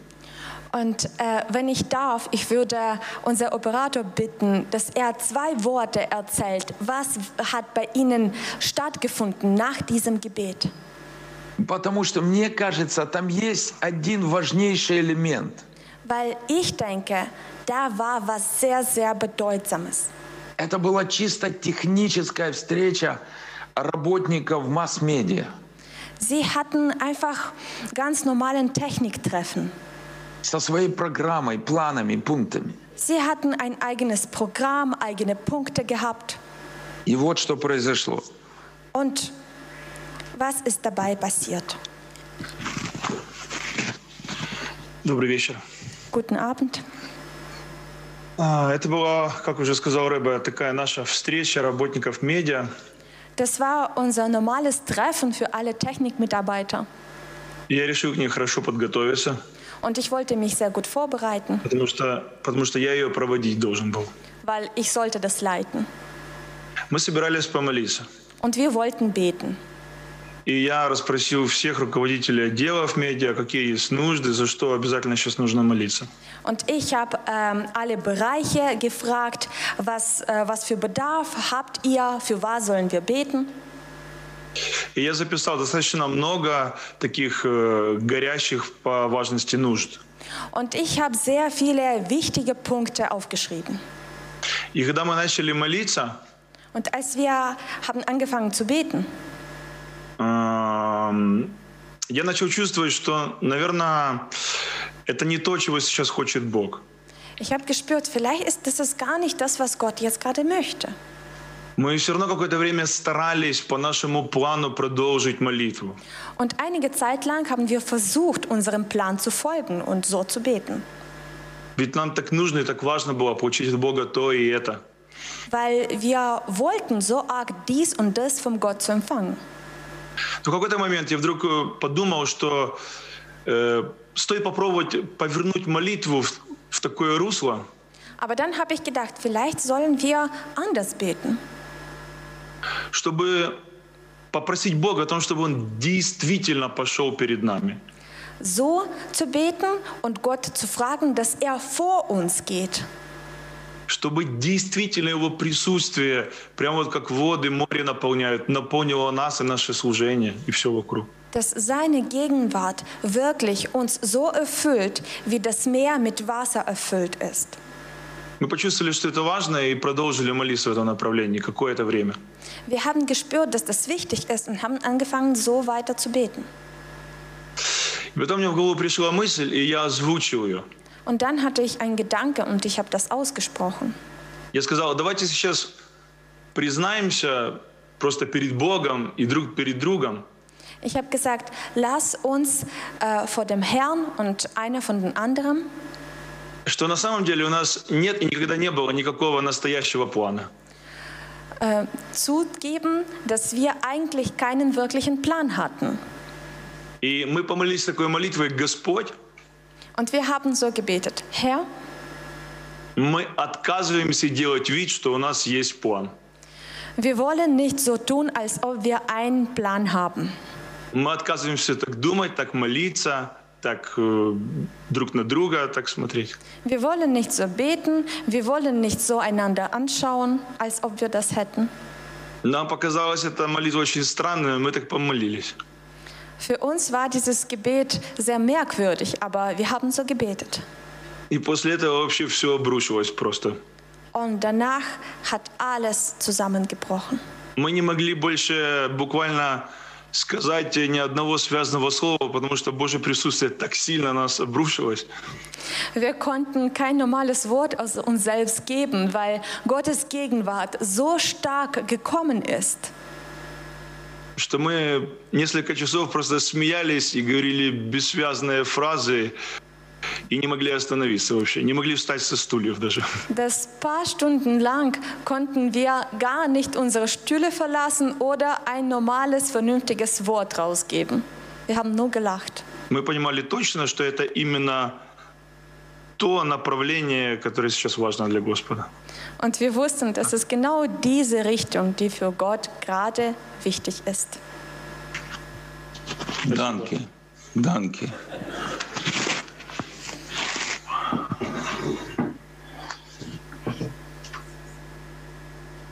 [0.73, 6.73] Und äh, wenn ich darf, ich würde unser Operator bitten, dass er zwei Worte erzählt.
[6.79, 7.19] Was
[7.51, 10.69] hat bei Ihnen stattgefunden nach diesem Gebet?
[11.67, 15.65] Потому что, мне кажется, там есть один важнейший элемент.
[16.05, 17.27] Weil ich denke,
[17.65, 20.07] da war was sehr, sehr Bedeutsames.
[20.56, 23.20] Это была чисто техническая встреча
[23.74, 25.46] работников масс-медиа
[26.18, 27.52] Sie hatten einfach
[27.94, 29.70] ganz normalen Techniktreffen.
[30.42, 32.72] со своей программой, планами, пунктами.
[32.96, 36.38] Sie hatten ein eigenes Programm, eigene Punkte gehabt.
[37.04, 38.22] И вот что произошло.
[38.92, 39.30] Und
[40.38, 41.76] was ist dabei passiert?
[45.04, 45.56] Добрый вечер.
[46.10, 46.80] Guten Abend.
[48.38, 52.68] А, Это была, как уже сказал Рэбе, такая наша встреча работников медиа.
[53.36, 56.86] Das war unser normales Treffen für alle Technikmitarbeiter.
[57.68, 59.36] Я решил к ней хорошо подготовиться,
[59.82, 63.90] Und ich wollte mich sehr gut vorbereiten, потому что, потому что я ее проводить должен
[63.92, 64.06] был.
[64.44, 65.86] weil ich sollte das leiten.
[66.90, 68.06] Мы собирались помолиться.
[68.42, 69.56] Und wir wollten beten.
[70.46, 75.62] И я расспросил всех руководителей отделов медиа, какие есть нужды, за что обязательно сейчас нужно
[75.64, 76.06] молиться.
[76.45, 82.41] Und ich habe ähm, alle Bereiche gefragt, was, äh, was für Bedarf habt ihr, für
[82.41, 83.47] was sollen wir beten.
[84.95, 90.01] И я записал достаточно много таких э, горящих по важности нужд.
[90.51, 93.79] Und ich habe sehr viele wichtige Punkte aufgeschrieben.
[94.73, 96.19] И когда мы начали молиться,
[96.73, 99.05] Und als wir haben angefangen zu beten,
[100.19, 101.53] эм,
[102.07, 104.21] я начал чувствовать, что, наверное,
[105.06, 106.82] это не то, чего сейчас хочет Бог.
[107.38, 110.88] ich habe gespürt, vielleicht ist das ist gar nicht das, was Gott jetzt gerade möchte.
[111.78, 115.94] Мы все равно какое-то время старались по нашему плану продолжить молитву.
[116.38, 120.82] Und einige Zeit lang haben wir versucht, unserem Plan zu folgen und so zu beten.
[121.76, 124.80] Ведь нам так нужно и так важно было получить от Бога то и это.
[125.50, 129.36] Weil wir wollten so arg dies und das vom Gott zu empfangen.
[130.46, 132.78] Но в какой-то момент я вдруг э, подумал, что
[133.44, 133.82] э,
[134.16, 136.40] стоит попробовать повернуть молитву в,
[136.70, 137.64] в такое русло,
[138.18, 141.38] Aber dann habe ich gedacht, vielleicht sollen wir anders beten.
[142.90, 143.58] чтобы
[144.32, 147.78] попросить Бога о том, чтобы Он действительно пошел перед нами.
[148.40, 152.84] So zu beten und Gott zu fragen, dass er vor uns geht.
[153.86, 160.34] Чтобы действительно Его присутствие, прямо вот как воды море наполняют, наполнило нас и наше служение,
[160.46, 161.06] и все вокруг.
[161.31, 167.57] Dass seine Gegenwart wirklich uns so erfüllt, wie das Meer mit Wasser erfüllt ist.
[168.41, 172.15] Мы почувствовали, что это важно, и продолжили молиться в этом направлении какое-то время.
[172.65, 176.43] Wir haben gespürt, dass das wichtig ist und haben angefangen, so weiter zu beten.
[178.15, 180.63] И потом мне в голову пришла мысль, и я озвучил ее.
[181.05, 183.93] Und dann hatte ich einen Gedanke und ich habe das ausgesprochen.
[184.53, 185.73] Я сказал, давайте сейчас
[186.53, 187.61] признаемся
[187.99, 190.25] просто перед Богом и друг перед другом,
[190.83, 192.65] Ich habe gesagt, lass uns
[192.99, 195.65] äh, vor dem Herrn und einer von den anderen,
[196.65, 200.49] что на самом деле у нас нет и никогда не было никакого настоящего плана.
[201.59, 205.99] äh, zugeben, dass wir eigentlich keinen wirklichen Plan hatten.
[207.01, 209.11] И мы помолились такой молитвой, Господь,
[209.97, 211.65] Und wir haben so gebetet, Herr,
[212.95, 216.09] мы отказываемся делать вид, что у нас есть план.
[216.97, 220.31] wir wollen nicht so tun, als ob wir einen Plan haben.
[220.95, 224.33] Мы отказываемся так думать, так молиться, так э,
[224.89, 226.35] друг на друга так смотреть.
[226.65, 231.35] Wir wollen nicht so beten, wir wollen nicht so einander anschauen, als ob wir das
[231.35, 231.69] hätten.
[232.43, 235.55] Нам показалось эта молитва очень странной, мы так помолились.
[236.39, 240.61] Für uns war dieses Gebet sehr merkwürdig, aber wir haben so gebetet.
[241.29, 243.55] И после этого вообще все обрушилось просто.
[244.13, 244.83] Und danach
[245.31, 247.19] hat alles zusammengebrochen.
[247.57, 249.69] Мы не могли больше буквально
[250.12, 255.06] сказать ни одного связанного слова, потому что Божье присутствие так сильно на нас обрушилось.
[255.94, 262.42] Wir konnten kein normales Wort aus uns selbst geben, weil Gottes Gegenwart so stark gekommen
[262.42, 262.92] ist,
[264.38, 269.32] Что мы несколько часов просто смеялись и говорили бессвязные фразы
[270.30, 273.04] и не могли остановиться вообще, не могли встать со стульев даже.
[273.28, 280.26] dass paar Stunden lang konnten wir gar nicht unsere Stühle verlassen oder ein normales, vernünftiges
[280.26, 281.22] Wort rausgeben.
[281.66, 282.64] Wir haben nur gelacht.
[282.90, 284.94] Мы понимали точно, что это именно
[286.18, 288.88] то направление, которое сейчас важно для Господа.
[289.38, 294.38] Und wir wussten, dass es genau diese Richtung, die für Gott gerade wichtig ist.
[296.44, 297.00] Данки.
[297.54, 298.12] Данки.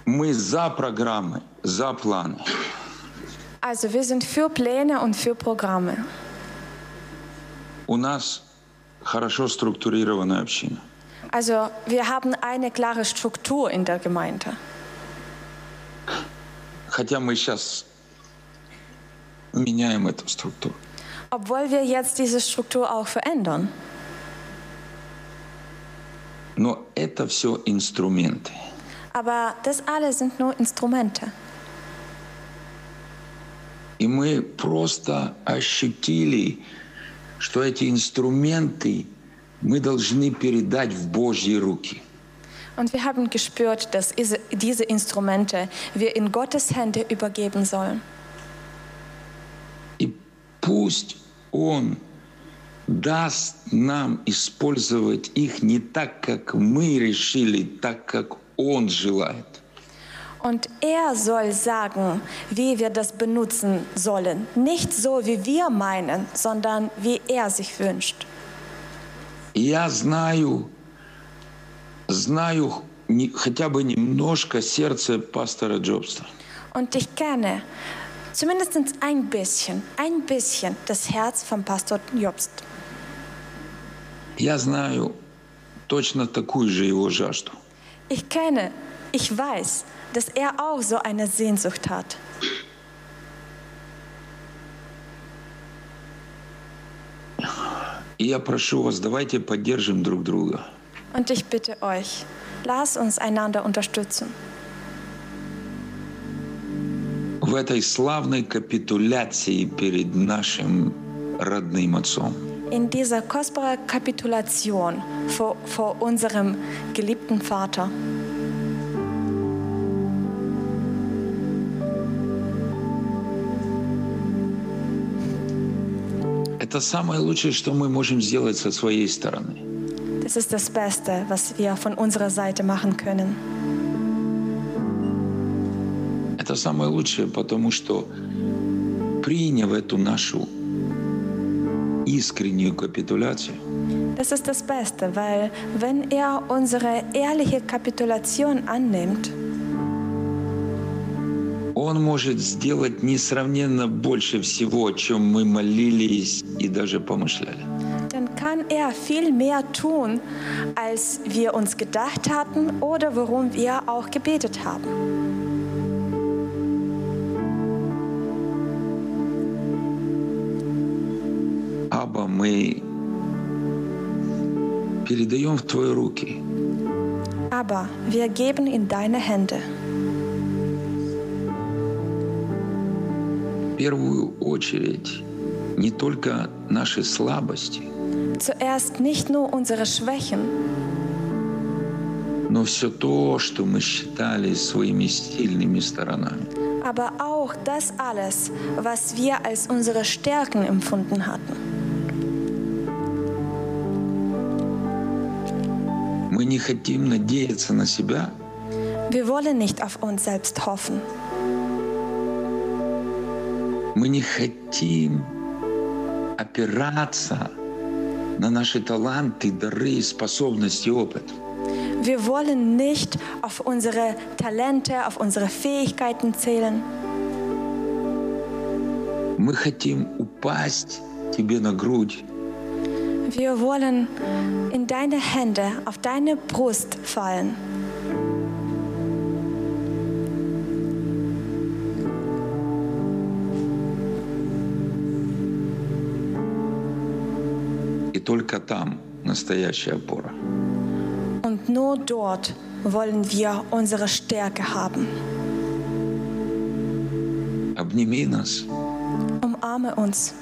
[0.06, 2.44] Мы за программы, за планы.
[3.62, 6.06] Also wir sind für Pläne und für Programme.
[7.88, 8.44] У нас
[9.04, 10.82] хорошо структурированная община.
[11.32, 14.56] Also wir haben eine klare Struktur in der Gemeinde.
[16.90, 17.86] Хотя мы сейчас
[19.54, 20.76] меняем эту структуру.
[21.30, 23.70] Obwohl wir jetzt diese Struktur auch verändern.
[26.56, 28.52] Но это все инструменты.
[29.14, 31.32] Aber das alles sind nur Instrumente.
[33.98, 36.60] И мы просто ощутили,
[37.38, 39.06] что эти инструменты
[39.62, 42.02] мы должны передать в Божьи руки.
[42.78, 48.02] Und wir haben gespürt, dass diese- diese Instrumente wir in Gottes Hände übergeben sollen.
[49.98, 50.14] И
[50.62, 51.18] пусть
[51.52, 51.98] Он
[52.88, 59.46] даст нам использовать их не так, как мы решили, так, как Он желает.
[60.42, 64.48] Und er soll sagen, wie wir das benutzen sollen.
[64.56, 68.26] Nicht so, wie wir meinen, sondern wie er sich wünscht.
[69.54, 70.70] И я знаю,
[72.08, 76.26] знаю не- хотя бы немножко сердце пастора Джобста.
[76.74, 77.62] Und ich kenne
[78.32, 82.52] zumindest ein bisschen, ein bisschen das Herz von Pastor Jobst.
[84.39, 85.13] Я знаю
[85.87, 87.53] точно такую же его жажду.
[88.09, 88.73] Ich kenne,
[89.13, 92.17] ich weiß, dass er auch so eine Sehnsucht hat.
[98.17, 100.67] И я прошу вас, давайте поддержим друг друга.
[101.13, 102.25] Und ich bitte euch,
[102.65, 104.33] lasst uns einander unterstützen.
[107.55, 110.93] в этой славной капитуляции перед нашим
[111.39, 112.54] родным отцом.
[112.74, 116.56] In dieser kostbaren Kapitulation vor, vor unserem
[116.94, 117.90] geliebten Vater.
[126.60, 129.56] Это самое лучшее, что мы можем сделать со своей стороны.
[130.22, 133.36] Das ist das Beste, was wir von unserer Seite machen können.
[136.38, 138.08] Это самое лучшее, потому что
[139.24, 140.48] приняв эту нашу
[142.06, 143.56] искреннюю капитуляцию,
[144.18, 149.32] Das ist das Beste, weil wenn er unsere ehrliche Kapitulation annimmt,
[151.76, 157.64] Он может сделать несравненно больше всего, о чем мы молились и даже помышляли.
[158.10, 160.20] dann kann er viel mehr tun,
[160.76, 165.13] als wir uns gedacht hatten oder worum wir auch gebetet haben.
[172.14, 172.84] Аба, мы
[175.08, 176.42] передаем в Твои руки
[177.52, 179.60] Aber wir geben in deine Hände.
[183.74, 185.24] в первую очередь
[185.78, 187.82] не только наши слабости,
[188.40, 190.40] Zuerst nicht nur unsere Schwächen,
[192.50, 196.46] но все то, что мы считали своими сильными сторонами.
[196.84, 201.63] aber auch das alles, was wir als unsere Stärken empfunden hatten.
[206.45, 208.31] Мы не хотим надеяться на себя,
[209.11, 211.01] Wir wollen nicht auf uns selbst hoffen.
[213.95, 215.25] мы не хотим
[216.37, 217.51] опираться
[218.39, 221.25] на наши таланты, дары, способности, опыт.
[222.03, 226.83] Wir wollen nicht auf unsere Talente, auf unsere Fähigkeiten zählen.
[229.39, 231.01] Мы хотим упасть
[231.35, 232.23] тебе на грудь
[233.34, 234.08] Wir wollen
[234.72, 237.56] in deine Hände, auf deine Brust fallen.
[248.14, 250.32] и только там настоящая опора.
[251.44, 255.08] Und nur dort wollen wir unsere Stärke haben.
[257.78, 258.66] Обними нас,
[259.42, 260.34] Umarme uns.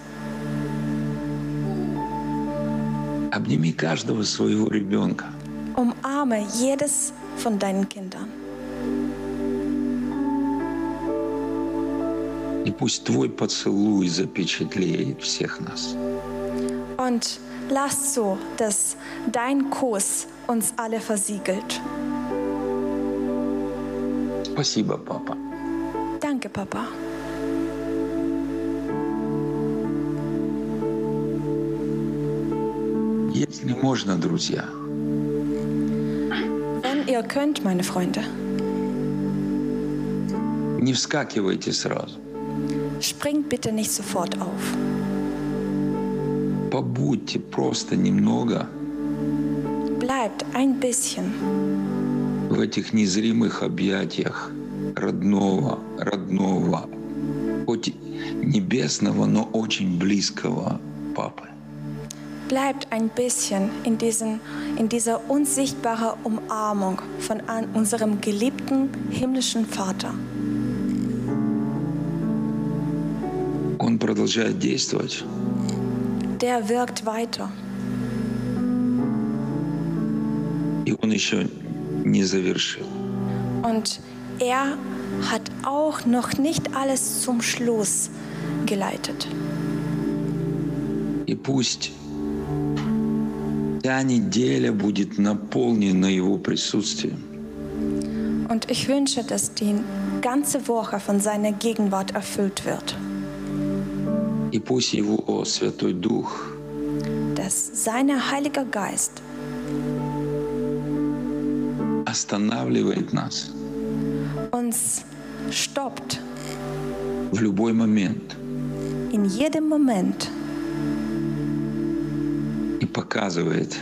[3.32, 5.26] Обними каждого своего ребенка.
[5.76, 8.28] Umarme jedes von deinen Kindern.
[12.64, 15.96] И пусть Твой поцелуй запечатлеет всех нас.
[16.96, 18.96] Und lass so, dass
[19.32, 21.80] dein Kuss uns alle versiegelt.
[24.44, 25.36] Спасибо, папа.
[26.20, 26.86] Danke, Papa.
[33.62, 34.64] Если можно, друзья,
[36.82, 38.24] Wenn ihr könnt, meine Freunde,
[40.80, 42.18] не вскакивайте сразу.
[42.98, 44.76] springt bitte nicht sofort auf.
[46.72, 48.66] Побудьте просто немного
[50.00, 51.30] Bleibt ein bisschen
[52.50, 54.50] в этих незримых объятиях
[54.96, 56.88] родного, родного,
[57.66, 57.94] хоть
[58.42, 60.80] небесного, но очень близкого.
[62.51, 64.39] bleibt ein bisschen in, diesen,
[64.77, 70.13] in dieser unsichtbaren Umarmung von an unserem geliebten himmlischen Vater.
[73.79, 75.23] Он продолжает действовать.
[76.41, 77.49] Der wirkt weiter
[80.85, 81.47] И он еще
[82.03, 82.85] не завершил.
[83.63, 83.99] und
[84.39, 84.77] er
[85.31, 88.09] hat auch noch nicht alles zum Schluss
[88.65, 89.27] geleitet.
[91.25, 91.91] И пусть
[93.81, 97.23] вся неделя будет наполнена Его присутствием.
[98.49, 99.75] Und ich wünsche, dass die
[100.21, 102.95] ganze Woche von seiner Gegenwart erfüllt wird.
[104.51, 106.53] И пусть Его Святой Дух
[107.35, 109.21] Dass sein Heiliger Geist
[112.05, 113.51] останавливает нас
[114.51, 115.03] uns
[115.51, 116.19] stoppt
[117.31, 118.35] в любой момент
[119.11, 120.40] in jedem Moment и
[122.92, 123.76] Показывает,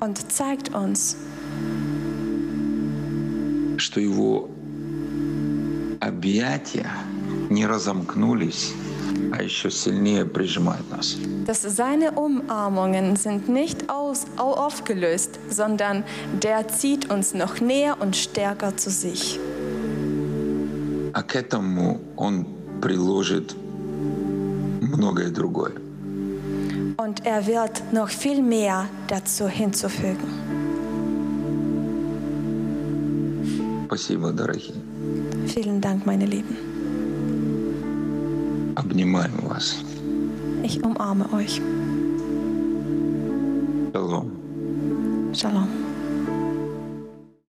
[0.00, 1.16] und zeigt uns,
[3.78, 4.48] что Его
[6.00, 6.90] объятия
[7.50, 8.72] не разомкнулись,
[9.32, 11.16] а еще сильнее прижимают нас.
[11.46, 16.04] dass seine Umarmungen sind nicht aus, au- aufgelöst, sondern
[16.42, 19.38] der zieht uns noch näher und stärker zu sich.
[21.14, 22.46] А к этому Он
[22.82, 23.56] приложит
[24.80, 25.72] многое другое.
[27.07, 30.27] Und er wird noch viel mehr dazu hinzufügen.
[33.85, 34.75] Спасибо, дорогие.
[35.47, 36.57] Vielen Dank, meine Lieben.
[38.75, 39.83] Обнимаем вас.
[40.63, 41.61] Ich umarme euch.
[43.93, 44.31] Шалом.
[45.33, 45.86] Shalom.